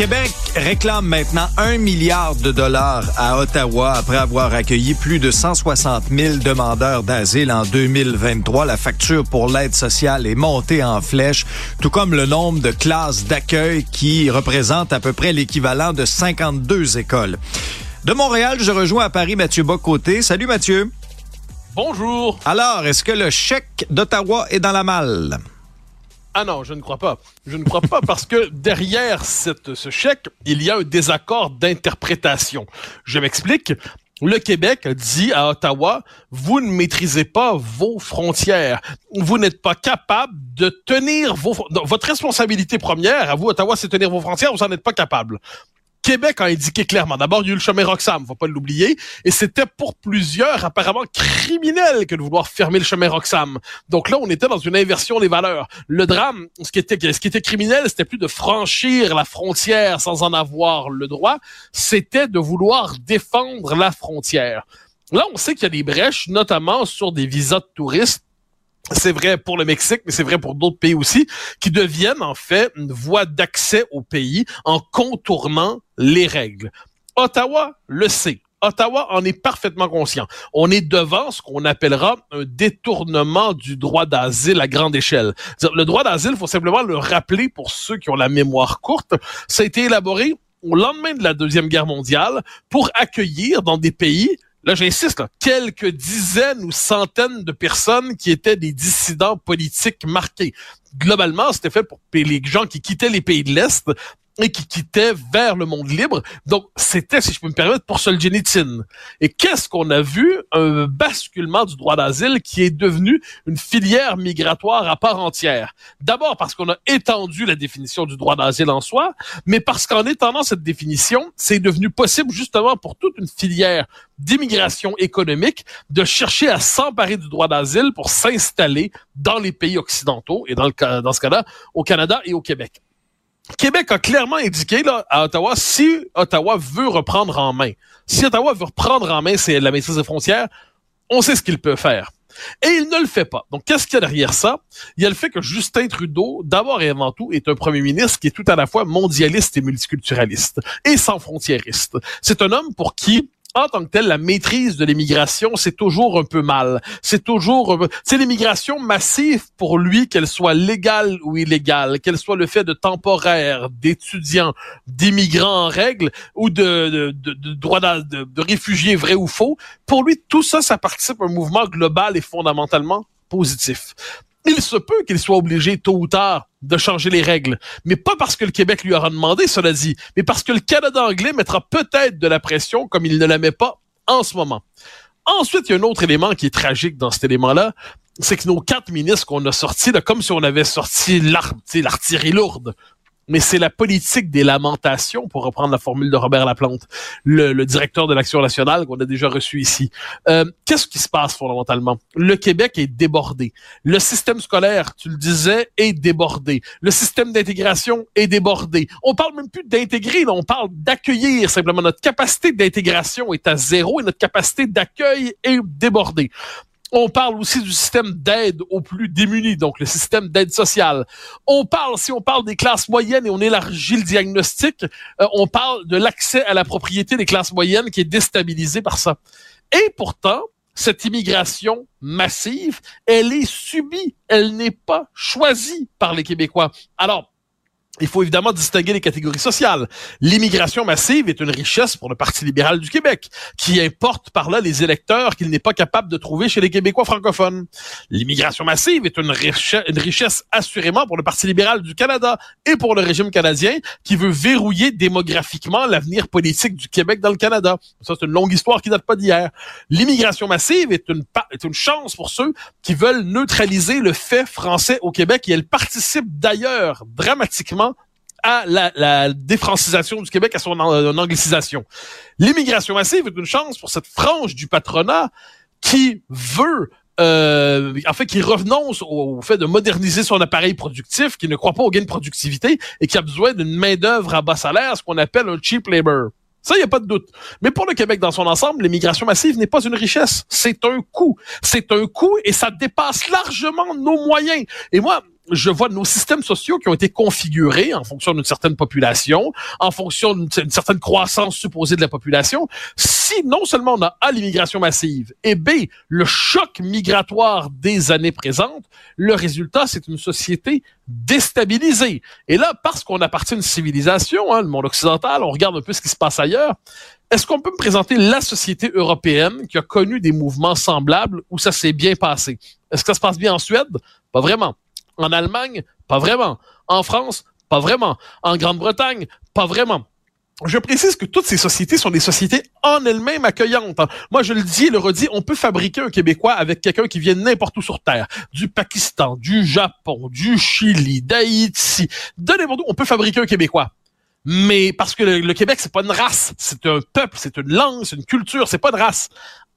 Québec 0.00 0.32
réclame 0.56 1.04
maintenant 1.04 1.46
un 1.58 1.76
milliard 1.76 2.34
de 2.34 2.52
dollars 2.52 3.04
à 3.18 3.38
Ottawa 3.38 3.92
après 3.92 4.16
avoir 4.16 4.54
accueilli 4.54 4.94
plus 4.94 5.18
de 5.18 5.30
160 5.30 6.04
000 6.10 6.36
demandeurs 6.38 7.02
d'asile 7.02 7.52
en 7.52 7.66
2023. 7.66 8.64
La 8.64 8.78
facture 8.78 9.24
pour 9.24 9.50
l'aide 9.50 9.74
sociale 9.74 10.26
est 10.26 10.34
montée 10.34 10.82
en 10.82 11.02
flèche, 11.02 11.44
tout 11.82 11.90
comme 11.90 12.14
le 12.14 12.24
nombre 12.24 12.60
de 12.60 12.70
classes 12.70 13.26
d'accueil 13.26 13.84
qui 13.84 14.30
représente 14.30 14.94
à 14.94 15.00
peu 15.00 15.12
près 15.12 15.34
l'équivalent 15.34 15.92
de 15.92 16.06
52 16.06 16.96
écoles. 16.96 17.36
De 18.06 18.14
Montréal, 18.14 18.56
je 18.58 18.70
rejoins 18.70 19.04
à 19.04 19.10
Paris 19.10 19.36
Mathieu 19.36 19.64
Bocoté. 19.64 20.22
Salut 20.22 20.46
Mathieu. 20.46 20.90
Bonjour. 21.76 22.40
Alors, 22.46 22.86
est-ce 22.86 23.04
que 23.04 23.12
le 23.12 23.28
chèque 23.28 23.84
d'Ottawa 23.90 24.46
est 24.48 24.60
dans 24.60 24.72
la 24.72 24.82
malle? 24.82 25.40
Ah 26.32 26.44
non, 26.44 26.62
je 26.62 26.74
ne 26.74 26.80
crois 26.80 26.98
pas. 26.98 27.18
Je 27.46 27.56
ne 27.56 27.64
crois 27.64 27.80
pas 27.80 28.00
parce 28.00 28.24
que 28.24 28.48
derrière 28.50 29.24
ce 29.24 29.90
chèque, 29.90 30.26
il 30.46 30.62
y 30.62 30.70
a 30.70 30.76
un 30.76 30.82
désaccord 30.82 31.50
d'interprétation. 31.50 32.66
Je 33.04 33.18
m'explique. 33.18 33.72
Le 34.22 34.38
Québec 34.38 34.86
dit 34.86 35.32
à 35.32 35.48
Ottawa, 35.48 36.02
vous 36.30 36.60
ne 36.60 36.70
maîtrisez 36.70 37.24
pas 37.24 37.56
vos 37.56 37.98
frontières. 37.98 38.80
Vous 39.14 39.38
n'êtes 39.38 39.62
pas 39.62 39.74
capable 39.74 40.34
de 40.54 40.68
tenir 40.68 41.34
vos... 41.34 41.56
Votre 41.84 42.08
responsabilité 42.08 42.78
première, 42.78 43.30
à 43.30 43.34
vous, 43.34 43.46
Ottawa, 43.46 43.76
c'est 43.76 43.88
tenir 43.88 44.10
vos 44.10 44.20
frontières, 44.20 44.52
vous 44.52 44.62
n'en 44.64 44.70
êtes 44.70 44.82
pas 44.82 44.92
capable. 44.92 45.38
Québec 46.10 46.40
a 46.40 46.46
indiqué 46.46 46.84
clairement. 46.84 47.16
D'abord, 47.16 47.42
il 47.42 47.46
y 47.46 47.50
a 47.50 47.52
eu 47.52 47.54
le 47.54 47.60
chemin 47.60 47.84
Roxham, 47.84 48.26
faut 48.26 48.34
pas 48.34 48.48
l'oublier, 48.48 48.96
et 49.24 49.30
c'était 49.30 49.64
pour 49.64 49.94
plusieurs 49.94 50.64
apparemment 50.64 51.04
criminel 51.12 52.04
que 52.04 52.16
de 52.16 52.20
vouloir 52.20 52.48
fermer 52.48 52.80
le 52.80 52.84
chemin 52.84 53.08
Roxham. 53.08 53.60
Donc 53.88 54.10
là, 54.10 54.18
on 54.20 54.28
était 54.28 54.48
dans 54.48 54.58
une 54.58 54.74
inversion 54.74 55.20
des 55.20 55.28
valeurs. 55.28 55.68
Le 55.86 56.08
drame, 56.08 56.48
ce 56.60 56.72
qui 56.72 56.80
était, 56.80 57.12
ce 57.12 57.20
qui 57.20 57.28
était 57.28 57.40
criminel, 57.40 57.84
c'était 57.86 58.04
plus 58.04 58.18
de 58.18 58.26
franchir 58.26 59.14
la 59.14 59.24
frontière 59.24 60.00
sans 60.00 60.24
en 60.24 60.32
avoir 60.32 60.90
le 60.90 61.06
droit, 61.06 61.38
c'était 61.70 62.26
de 62.26 62.40
vouloir 62.40 62.96
défendre 62.98 63.76
la 63.76 63.92
frontière. 63.92 64.64
Là, 65.12 65.22
on 65.32 65.36
sait 65.36 65.54
qu'il 65.54 65.62
y 65.62 65.66
a 65.66 65.68
des 65.68 65.84
brèches, 65.84 66.26
notamment 66.26 66.86
sur 66.86 67.12
des 67.12 67.26
visas 67.26 67.60
de 67.60 67.68
touristes 67.72 68.24
c'est 68.92 69.12
vrai 69.12 69.36
pour 69.36 69.56
le 69.56 69.64
Mexique, 69.64 70.02
mais 70.04 70.12
c'est 70.12 70.22
vrai 70.22 70.38
pour 70.38 70.54
d'autres 70.54 70.78
pays 70.78 70.94
aussi, 70.94 71.26
qui 71.60 71.70
deviennent 71.70 72.22
en 72.22 72.34
fait 72.34 72.72
une 72.76 72.92
voie 72.92 73.24
d'accès 73.24 73.84
au 73.90 74.02
pays 74.02 74.44
en 74.64 74.80
contournant 74.80 75.80
les 75.98 76.26
règles. 76.26 76.70
Ottawa 77.16 77.78
le 77.86 78.08
sait. 78.08 78.40
Ottawa 78.62 79.06
en 79.10 79.24
est 79.24 79.32
parfaitement 79.32 79.88
conscient. 79.88 80.26
On 80.52 80.70
est 80.70 80.82
devant 80.82 81.30
ce 81.30 81.40
qu'on 81.40 81.64
appellera 81.64 82.16
un 82.30 82.44
détournement 82.44 83.54
du 83.54 83.76
droit 83.76 84.04
d'asile 84.04 84.60
à 84.60 84.68
grande 84.68 84.94
échelle. 84.94 85.34
Le 85.74 85.84
droit 85.84 86.04
d'asile, 86.04 86.36
faut 86.36 86.46
simplement 86.46 86.82
le 86.82 86.96
rappeler 86.96 87.48
pour 87.48 87.70
ceux 87.70 87.96
qui 87.96 88.10
ont 88.10 88.16
la 88.16 88.28
mémoire 88.28 88.80
courte, 88.80 89.14
ça 89.48 89.62
a 89.62 89.66
été 89.66 89.84
élaboré 89.84 90.34
au 90.62 90.74
lendemain 90.74 91.14
de 91.14 91.22
la 91.22 91.32
Deuxième 91.32 91.68
Guerre 91.68 91.86
mondiale 91.86 92.42
pour 92.68 92.90
accueillir 92.94 93.62
dans 93.62 93.78
des 93.78 93.92
pays 93.92 94.36
là 94.64 94.74
j'insiste, 94.74 95.22
quelques 95.38 95.86
dizaines 95.86 96.64
ou 96.64 96.72
centaines 96.72 97.44
de 97.44 97.52
personnes 97.52 98.16
qui 98.16 98.30
étaient 98.30 98.56
des 98.56 98.72
dissidents 98.72 99.36
politiques 99.36 100.04
marqués. 100.04 100.52
Globalement, 100.98 101.52
c'était 101.52 101.70
fait 101.70 101.82
pour 101.82 102.00
les 102.12 102.40
gens 102.44 102.66
qui 102.66 102.80
quittaient 102.80 103.08
les 103.08 103.20
pays 103.20 103.44
de 103.44 103.52
l'Est 103.52 103.90
et 104.42 104.50
qui 104.50 104.66
quittait 104.66 105.12
vers 105.32 105.56
le 105.56 105.66
monde 105.66 105.90
libre. 105.90 106.22
Donc, 106.46 106.66
c'était, 106.76 107.20
si 107.20 107.32
je 107.32 107.40
peux 107.40 107.48
me 107.48 107.52
permettre, 107.52 107.84
pour 107.84 108.00
Solzhenitsyn. 108.00 108.84
Et 109.20 109.28
qu'est-ce 109.28 109.68
qu'on 109.68 109.90
a 109.90 110.00
vu? 110.02 110.40
Un 110.52 110.86
basculement 110.86 111.64
du 111.64 111.76
droit 111.76 111.96
d'asile 111.96 112.40
qui 112.42 112.62
est 112.62 112.70
devenu 112.70 113.22
une 113.46 113.56
filière 113.56 114.16
migratoire 114.16 114.88
à 114.88 114.96
part 114.96 115.18
entière. 115.18 115.74
D'abord 116.00 116.36
parce 116.36 116.54
qu'on 116.54 116.68
a 116.70 116.78
étendu 116.86 117.46
la 117.46 117.54
définition 117.54 118.06
du 118.06 118.16
droit 118.16 118.36
d'asile 118.36 118.70
en 118.70 118.80
soi, 118.80 119.14
mais 119.46 119.60
parce 119.60 119.86
qu'en 119.86 120.04
étendant 120.04 120.42
cette 120.42 120.62
définition, 120.62 121.32
c'est 121.36 121.58
devenu 121.58 121.90
possible 121.90 122.30
justement 122.32 122.76
pour 122.76 122.96
toute 122.96 123.16
une 123.18 123.28
filière 123.28 123.86
d'immigration 124.18 124.94
économique 124.98 125.64
de 125.88 126.04
chercher 126.04 126.48
à 126.48 126.60
s'emparer 126.60 127.16
du 127.16 127.28
droit 127.28 127.48
d'asile 127.48 127.92
pour 127.94 128.10
s'installer 128.10 128.92
dans 129.16 129.38
les 129.38 129.52
pays 129.52 129.78
occidentaux 129.78 130.44
et 130.46 130.54
dans, 130.54 130.66
le, 130.66 131.02
dans 131.02 131.12
ce 131.12 131.20
cas-là, 131.20 131.44
au 131.74 131.82
Canada 131.82 132.20
et 132.24 132.34
au 132.34 132.40
Québec. 132.40 132.80
Québec 133.58 133.90
a 133.90 133.98
clairement 133.98 134.36
indiqué 134.36 134.82
là, 134.82 135.04
à 135.10 135.24
Ottawa, 135.24 135.54
si 135.56 136.06
Ottawa 136.14 136.56
veut 136.58 136.88
reprendre 136.88 137.38
en 137.38 137.52
main, 137.52 137.72
si 138.06 138.24
Ottawa 138.24 138.54
veut 138.54 138.64
reprendre 138.64 139.10
en 139.10 139.22
main 139.22 139.36
c'est 139.36 139.58
la 139.60 139.70
maîtrise 139.70 139.96
des 139.96 140.04
frontières, 140.04 140.48
on 141.10 141.22
sait 141.22 141.36
ce 141.36 141.42
qu'il 141.42 141.58
peut 141.58 141.76
faire. 141.76 142.10
Et 142.62 142.68
il 142.68 142.88
ne 142.88 143.00
le 143.00 143.06
fait 143.06 143.24
pas. 143.24 143.44
Donc, 143.50 143.64
qu'est-ce 143.64 143.86
qu'il 143.86 143.94
y 143.94 143.96
a 143.98 144.00
derrière 144.00 144.32
ça? 144.32 144.60
Il 144.96 145.02
y 145.02 145.06
a 145.06 145.08
le 145.08 145.16
fait 145.16 145.30
que 145.30 145.42
Justin 145.42 145.88
Trudeau, 145.88 146.42
d'abord 146.44 146.80
et 146.80 146.88
avant 146.88 147.10
tout, 147.10 147.30
est 147.32 147.48
un 147.48 147.56
premier 147.56 147.80
ministre 147.80 148.20
qui 148.20 148.28
est 148.28 148.30
tout 148.30 148.44
à 148.46 148.54
la 148.54 148.66
fois 148.66 148.84
mondialiste 148.84 149.56
et 149.56 149.60
multiculturaliste 149.60 150.60
et 150.84 150.96
sans 150.96 151.18
frontiériste. 151.18 151.96
C'est 152.22 152.40
un 152.40 152.52
homme 152.52 152.72
pour 152.74 152.94
qui 152.94 153.28
en 153.54 153.66
tant 153.66 153.84
que 153.84 153.90
tel, 153.90 154.06
la 154.06 154.18
maîtrise 154.18 154.76
de 154.76 154.84
l'immigration, 154.84 155.56
c'est 155.56 155.76
toujours 155.76 156.18
un 156.18 156.24
peu 156.24 156.42
mal. 156.42 156.80
C'est 157.02 157.24
toujours, 157.24 157.86
c'est 158.04 158.16
l'immigration 158.16 158.78
massive 158.78 159.44
pour 159.56 159.78
lui, 159.78 160.08
qu'elle 160.08 160.28
soit 160.28 160.54
légale 160.54 161.18
ou 161.24 161.36
illégale, 161.36 162.00
qu'elle 162.00 162.18
soit 162.18 162.36
le 162.36 162.46
fait 162.46 162.64
de 162.64 162.72
temporaires, 162.72 163.68
d'étudiants, 163.70 164.54
d'immigrants 164.86 165.66
en 165.66 165.68
règle 165.68 166.10
ou 166.34 166.48
de, 166.48 167.12
de, 167.12 167.32
de, 167.32 167.54
droits 167.54 167.80
de, 167.80 168.24
de 168.24 168.40
réfugiés 168.40 168.94
vrais 168.94 169.14
ou 169.14 169.26
faux. 169.26 169.56
Pour 169.86 170.04
lui, 170.04 170.22
tout 170.28 170.42
ça, 170.42 170.62
ça 170.62 170.78
participe 170.78 171.20
à 171.20 171.24
un 171.24 171.28
mouvement 171.28 171.64
global 171.66 172.16
et 172.16 172.20
fondamentalement 172.20 173.06
positif. 173.28 173.94
Il 174.46 174.60
se 174.62 174.76
peut 174.76 175.02
qu'il 175.06 175.18
soit 175.18 175.36
obligé 175.36 175.78
tôt 175.78 175.98
ou 175.98 176.06
tard 176.06 176.48
de 176.62 176.76
changer 176.76 177.10
les 177.10 177.22
règles, 177.22 177.58
mais 177.84 177.96
pas 177.96 178.16
parce 178.18 178.36
que 178.36 178.44
le 178.44 178.50
Québec 178.50 178.84
lui 178.84 178.94
aura 178.94 179.10
demandé, 179.10 179.46
cela 179.46 179.72
dit, 179.72 179.96
mais 180.16 180.22
parce 180.22 180.42
que 180.42 180.52
le 180.52 180.60
Canada 180.60 181.04
anglais 181.06 181.32
mettra 181.32 181.66
peut-être 181.68 182.18
de 182.18 182.26
la 182.26 182.40
pression 182.40 182.88
comme 182.88 183.06
il 183.06 183.18
ne 183.18 183.26
la 183.26 183.38
met 183.38 183.52
pas 183.52 183.80
en 184.06 184.22
ce 184.22 184.36
moment. 184.36 184.62
Ensuite, 185.26 185.68
il 185.68 185.72
y 185.72 185.74
a 185.74 185.78
un 185.78 185.82
autre 185.82 186.02
élément 186.02 186.34
qui 186.34 186.46
est 186.46 186.54
tragique 186.54 186.96
dans 186.96 187.10
cet 187.10 187.24
élément-là, 187.24 187.74
c'est 188.18 188.36
que 188.36 188.46
nos 188.48 188.60
quatre 188.60 188.90
ministres 188.90 189.26
qu'on 189.26 189.44
a 189.46 189.52
sortis, 189.52 189.92
comme 190.04 190.22
si 190.22 190.32
on 190.32 190.42
avait 190.42 190.64
sorti 190.64 191.20
l'artillerie 191.20 192.32
lourde, 192.32 192.74
mais 193.30 193.40
c'est 193.40 193.58
la 193.58 193.70
politique 193.70 194.30
des 194.30 194.44
lamentations, 194.44 195.28
pour 195.28 195.44
reprendre 195.44 195.70
la 195.70 195.78
formule 195.78 196.10
de 196.10 196.16
Robert 196.16 196.44
Laplante, 196.44 196.82
le, 197.24 197.52
le 197.52 197.64
directeur 197.64 198.06
de 198.06 198.14
l'Action 198.14 198.42
nationale 198.42 198.84
qu'on 198.86 199.00
a 199.00 199.06
déjà 199.06 199.28
reçu 199.28 199.60
ici. 199.60 199.90
Euh, 200.28 200.44
Qu'est-ce 200.66 200.86
qui 200.86 200.98
se 200.98 201.08
passe 201.08 201.34
fondamentalement? 201.34 201.98
Le 202.14 202.36
Québec 202.36 202.78
est 202.78 202.86
débordé. 202.86 203.52
Le 203.82 203.98
système 203.98 204.40
scolaire, 204.40 204.94
tu 204.94 205.08
le 205.08 205.16
disais, 205.16 205.68
est 205.76 205.92
débordé. 205.92 206.60
Le 206.80 206.90
système 206.90 207.32
d'intégration 207.32 208.04
est 208.14 208.26
débordé. 208.26 208.88
On 209.02 209.14
parle 209.14 209.34
même 209.34 209.48
plus 209.48 209.64
d'intégrer, 209.64 210.24
on 210.28 210.42
parle 210.42 210.68
d'accueillir 210.70 211.50
simplement. 211.50 211.82
Notre 211.82 212.00
capacité 212.00 212.52
d'intégration 212.52 213.32
est 213.32 213.46
à 213.46 213.56
zéro 213.56 214.00
et 214.00 214.04
notre 214.04 214.18
capacité 214.18 214.66
d'accueil 214.66 215.34
est 215.42 215.60
débordée. 215.64 216.30
On 216.92 217.08
parle 217.08 217.36
aussi 217.36 217.62
du 217.62 217.70
système 217.70 218.12
d'aide 218.12 218.62
aux 218.68 218.80
plus 218.80 219.08
démunis, 219.08 219.56
donc 219.56 219.78
le 219.78 219.86
système 219.86 220.28
d'aide 220.28 220.52
sociale. 220.52 221.06
On 221.46 221.64
parle, 221.64 221.96
si 221.98 222.10
on 222.10 222.20
parle 222.20 222.44
des 222.44 222.56
classes 222.56 222.88
moyennes 222.88 223.26
et 223.26 223.30
on 223.30 223.40
élargit 223.40 223.96
le 223.96 224.02
diagnostic, 224.02 224.82
euh, 224.82 225.26
on 225.32 225.46
parle 225.46 225.86
de 225.86 225.96
l'accès 225.96 226.44
à 226.44 226.54
la 226.54 226.64
propriété 226.64 227.16
des 227.16 227.26
classes 227.26 227.52
moyennes 227.52 227.90
qui 227.90 228.00
est 228.00 228.04
déstabilisé 228.04 228.82
par 228.82 228.98
ça. 228.98 229.18
Et 229.72 229.94
pourtant, 229.96 230.42
cette 230.74 231.04
immigration 231.04 231.86
massive, 232.00 232.80
elle 233.06 233.32
est 233.32 233.46
subie, 233.46 234.16
elle 234.28 234.56
n'est 234.56 234.70
pas 234.70 235.08
choisie 235.14 235.88
par 235.98 236.14
les 236.14 236.22
Québécois. 236.22 236.72
Alors, 236.98 237.29
il 238.00 238.08
faut 238.08 238.22
évidemment 238.22 238.52
distinguer 238.52 238.92
les 238.92 239.00
catégories 239.00 239.38
sociales. 239.38 239.88
L'immigration 240.20 240.84
massive 240.84 241.28
est 241.28 241.40
une 241.40 241.50
richesse 241.50 241.96
pour 241.96 242.08
le 242.08 242.14
Parti 242.14 242.44
libéral 242.44 242.80
du 242.80 242.90
Québec, 242.90 243.28
qui 243.56 243.80
importe 243.80 244.30
par 244.30 244.50
là 244.50 244.60
les 244.60 244.82
électeurs 244.82 245.36
qu'il 245.36 245.50
n'est 245.50 245.58
pas 245.58 245.72
capable 245.72 246.08
de 246.08 246.16
trouver 246.16 246.48
chez 246.48 246.60
les 246.60 246.70
Québécois 246.70 247.04
francophones. 247.04 247.66
L'immigration 248.10 248.64
massive 248.64 249.06
est 249.06 249.16
une, 249.18 249.30
richesse, 249.30 250.44
assurément 250.50 251.06
pour 251.06 251.16
le 251.16 251.22
Parti 251.22 251.46
libéral 251.46 251.82
du 251.82 251.94
Canada 251.94 252.38
et 252.66 252.76
pour 252.76 252.94
le 252.94 253.02
régime 253.02 253.30
canadien, 253.30 253.78
qui 254.04 254.16
veut 254.16 254.30
verrouiller 254.30 254.90
démographiquement 254.92 255.86
l'avenir 255.86 256.28
politique 256.28 256.76
du 256.76 256.88
Québec 256.88 257.20
dans 257.20 257.30
le 257.30 257.36
Canada. 257.36 257.78
Ça, 258.00 258.14
c'est 258.18 258.26
une 258.26 258.32
longue 258.32 258.52
histoire 258.52 258.82
qui 258.82 258.90
date 258.90 259.02
pas 259.02 259.16
d'hier. 259.16 259.50
L'immigration 259.88 260.48
massive 260.48 260.92
est 260.92 261.08
une, 261.08 261.22
est 261.50 261.64
une 261.64 261.74
chance 261.74 262.16
pour 262.16 262.30
ceux 262.30 262.52
qui 262.82 262.94
veulent 262.94 263.22
neutraliser 263.22 264.00
le 264.00 264.12
fait 264.12 264.46
français 264.46 264.98
au 265.02 265.10
Québec 265.10 265.48
et 265.48 265.52
elle 265.52 265.66
participe 265.66 266.24
d'ailleurs 266.26 267.04
dramatiquement 267.06 267.89
à 268.42 268.64
la, 268.66 269.32
défrancisation 269.32 270.22
du 270.22 270.30
Québec, 270.30 270.54
à 270.54 270.58
son 270.58 270.78
anglicisation. 270.78 271.84
L'immigration 272.38 272.94
massive 272.94 273.26
est 273.26 273.38
une 273.38 273.46
chance 273.46 273.78
pour 273.78 273.90
cette 273.90 274.06
frange 274.06 274.54
du 274.54 274.66
patronat 274.66 275.30
qui 275.80 276.22
veut 276.28 276.90
euh, 277.20 277.92
en 278.06 278.12
fait, 278.14 278.24
qui 278.24 278.40
renonce 278.40 279.02
au, 279.02 279.40
fait 279.42 279.58
de 279.58 279.66
moderniser 279.66 280.22
son 280.22 280.40
appareil 280.40 280.72
productif, 280.72 281.36
qui 281.36 281.48
ne 281.48 281.56
croit 281.56 281.74
pas 281.74 281.82
au 281.82 281.90
gain 281.90 282.00
de 282.00 282.06
productivité 282.06 282.78
et 283.00 283.06
qui 283.06 283.18
a 283.18 283.22
besoin 283.22 283.52
d'une 283.52 283.76
main 283.76 283.96
d'œuvre 283.96 284.34
à 284.34 284.40
bas 284.40 284.56
salaire, 284.56 284.96
ce 284.96 285.02
qu'on 285.02 285.18
appelle 285.18 285.48
un 285.48 285.58
cheap 285.60 285.86
labor. 285.88 286.30
Ça, 286.62 286.74
il 286.76 286.78
n'y 286.78 286.84
a 286.84 286.88
pas 286.88 287.00
de 287.00 287.06
doute. 287.06 287.28
Mais 287.62 287.70
pour 287.70 287.86
le 287.86 287.94
Québec 287.94 288.20
dans 288.20 288.30
son 288.30 288.46
ensemble, 288.46 288.82
l'immigration 288.82 289.26
massive 289.26 289.58
n'est 289.58 289.66
pas 289.66 289.82
une 289.82 289.94
richesse. 289.94 290.44
C'est 290.48 290.84
un 290.84 291.00
coût. 291.10 291.36
C'est 291.62 291.90
un 291.92 292.06
coût 292.06 292.36
et 292.44 292.52
ça 292.52 292.70
dépasse 292.70 293.28
largement 293.28 293.94
nos 293.94 294.26
moyens. 294.26 294.64
Et 294.92 295.00
moi, 295.00 295.22
je 295.50 295.70
vois 295.70 295.88
nos 295.88 296.04
systèmes 296.04 296.42
sociaux 296.42 296.78
qui 296.78 296.88
ont 296.88 296.94
été 296.94 297.08
configurés 297.08 297.94
en 297.94 298.04
fonction 298.04 298.34
d'une 298.34 298.44
certaine 298.44 298.76
population, 298.76 299.52
en 299.78 299.90
fonction 299.90 300.34
d'une 300.34 300.70
certaine 300.70 300.98
croissance 300.98 301.56
supposée 301.56 301.96
de 301.96 302.00
la 302.00 302.08
population. 302.08 302.68
Si 302.96 303.44
non 303.44 303.64
seulement 303.64 303.94
on 303.94 304.02
a 304.02 304.16
A, 304.20 304.32
l'immigration 304.32 304.80
massive, 304.80 305.32
et 305.42 305.54
B, 305.54 305.70
le 306.08 306.24
choc 306.24 306.80
migratoire 306.80 307.70
des 307.70 308.10
années 308.12 308.32
présentes, 308.32 308.84
le 309.16 309.34
résultat, 309.34 309.86
c'est 309.86 310.08
une 310.08 310.18
société 310.18 310.82
déstabilisée. 311.06 312.22
Et 312.48 312.56
là, 312.56 312.74
parce 312.82 313.04
qu'on 313.04 313.20
appartient 313.20 313.54
à 313.54 313.56
une 313.56 313.62
civilisation, 313.62 314.52
hein, 314.52 314.62
le 314.62 314.68
monde 314.68 314.86
occidental, 314.86 315.42
on 315.42 315.50
regarde 315.50 315.76
un 315.76 315.82
peu 315.82 315.92
ce 315.92 316.00
qui 316.00 316.08
se 316.08 316.16
passe 316.16 316.38
ailleurs, 316.38 316.74
est-ce 317.30 317.46
qu'on 317.46 317.60
peut 317.60 317.70
me 317.70 317.76
présenter 317.76 318.16
la 318.16 318.40
société 318.40 318.90
européenne 318.92 319.66
qui 319.68 319.78
a 319.78 319.82
connu 319.82 320.20
des 320.20 320.32
mouvements 320.32 320.74
semblables 320.74 321.42
où 321.48 321.58
ça 321.58 321.70
s'est 321.70 321.92
bien 321.92 322.14
passé? 322.16 322.58
Est-ce 322.90 323.04
que 323.04 323.06
ça 323.06 323.14
se 323.14 323.20
passe 323.20 323.38
bien 323.38 323.54
en 323.54 323.58
Suède? 323.58 323.86
Pas 324.32 324.40
vraiment. 324.40 324.74
En 325.20 325.32
Allemagne, 325.32 325.82
pas 326.08 326.18
vraiment. 326.18 326.58
En 326.88 327.02
France, 327.02 327.44
pas 327.68 327.78
vraiment. 327.78 328.16
En 328.42 328.56
Grande-Bretagne, 328.56 329.26
pas 329.52 329.66
vraiment. 329.66 330.06
Je 330.64 330.78
précise 330.78 331.16
que 331.16 331.26
toutes 331.26 331.46
ces 331.46 331.56
sociétés 331.56 331.96
sont 331.96 332.10
des 332.10 332.20
sociétés 332.20 332.62
en 332.82 333.04
elles-mêmes 333.04 333.44
accueillantes. 333.44 333.98
Moi, 334.30 334.42
je 334.42 334.52
le 334.54 334.62
dis 334.62 334.86
et 334.86 334.90
le 334.90 334.98
redis, 334.98 335.28
on 335.32 335.42
peut 335.42 335.54
fabriquer 335.54 336.00
un 336.00 336.10
Québécois 336.10 336.52
avec 336.52 336.80
quelqu'un 336.80 337.06
qui 337.06 337.18
vient 337.18 337.34
n'importe 337.34 337.76
où 337.76 337.82
sur 337.82 338.00
Terre. 338.00 338.26
Du 338.52 338.68
Pakistan, 338.68 339.36
du 339.36 339.64
Japon, 339.64 340.28
du 340.30 340.58
Chili, 340.58 341.22
d'Haïti. 341.22 342.08
De 342.38 342.54
n'importe 342.54 342.80
où, 342.80 342.84
on 342.88 342.94
peut 342.94 343.04
fabriquer 343.06 343.40
un 343.40 343.46
Québécois. 343.46 343.92
Mais 344.46 344.92
parce 344.94 345.14
que 345.14 345.22
le, 345.22 345.40
le 345.40 345.54
Québec, 345.54 345.78
c'est 345.80 345.92
pas 345.92 346.02
une 346.02 346.10
race, 346.10 346.54
c'est 346.56 346.84
un 346.86 347.00
peuple, 347.12 347.36
c'est 347.38 347.58
une 347.58 347.72
langue, 347.72 348.04
c'est 348.04 348.16
une 348.16 348.24
culture, 348.24 348.68
c'est 348.68 348.78
pas 348.78 348.90
de 348.90 348.96
race. 348.96 349.28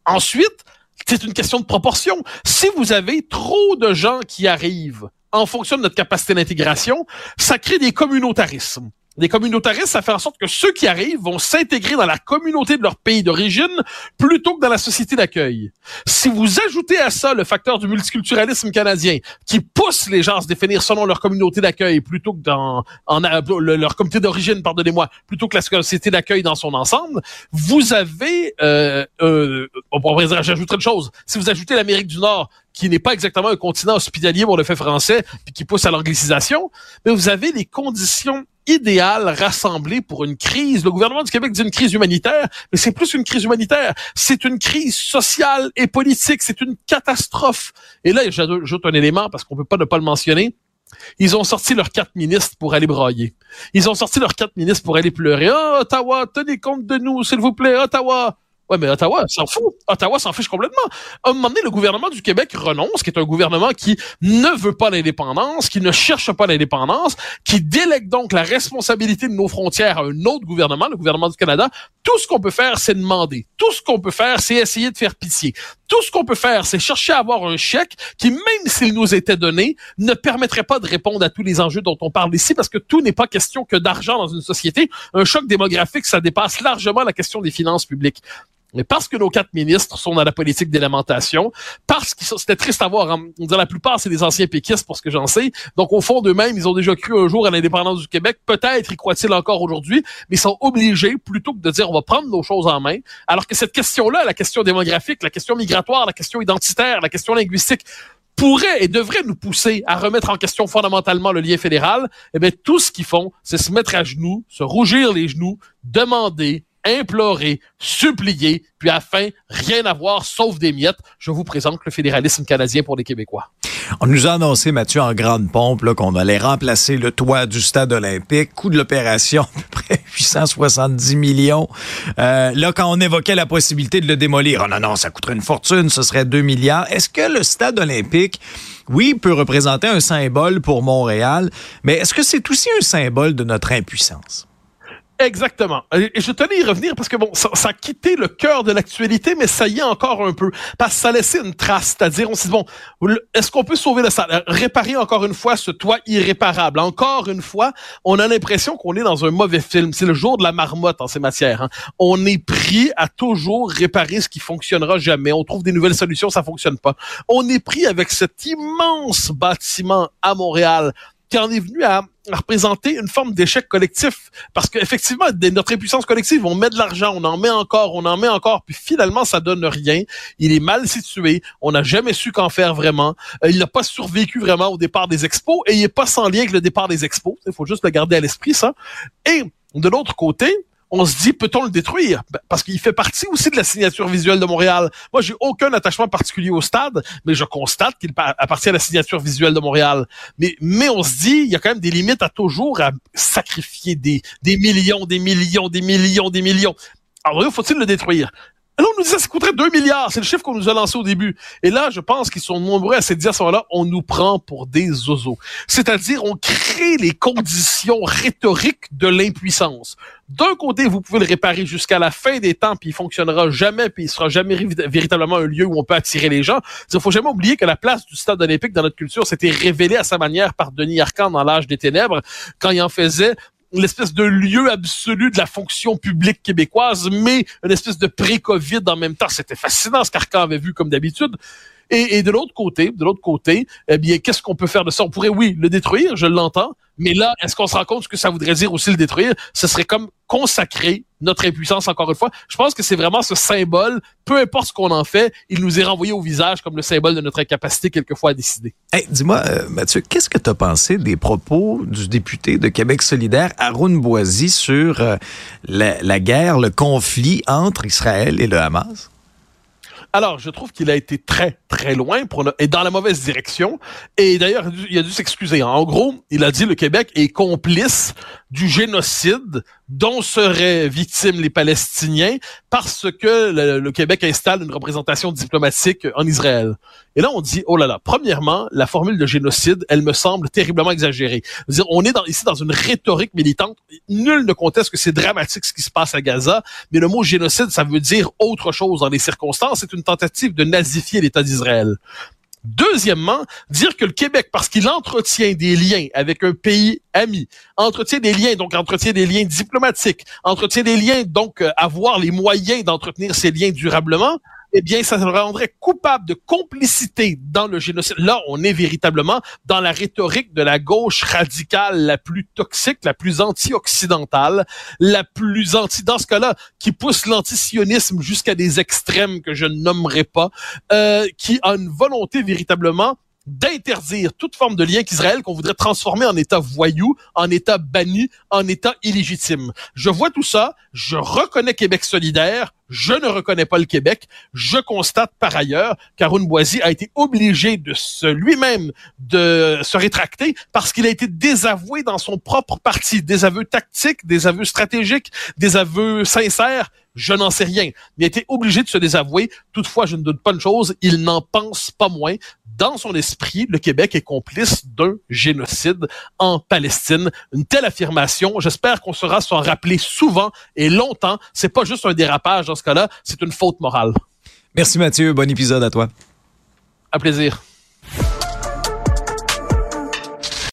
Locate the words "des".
7.80-7.92, 87.40-87.52, 94.10-94.24, 120.60-120.74, 165.64-165.72, 185.08-185.26, 186.88-187.04, 201.80-201.90, 203.96-204.22, 204.44-204.56, 205.08-205.18, 205.68-205.82, 206.30-206.44, 214.66-215.10, 222.40-222.56, 231.68-231.78, 260.98-261.16, 305.54-305.76, 308.20-308.34, 309.12-309.26, 310.84-310.96, 328.56-328.80, 353.24-353.46, 354.26-354.46, 355.58-355.76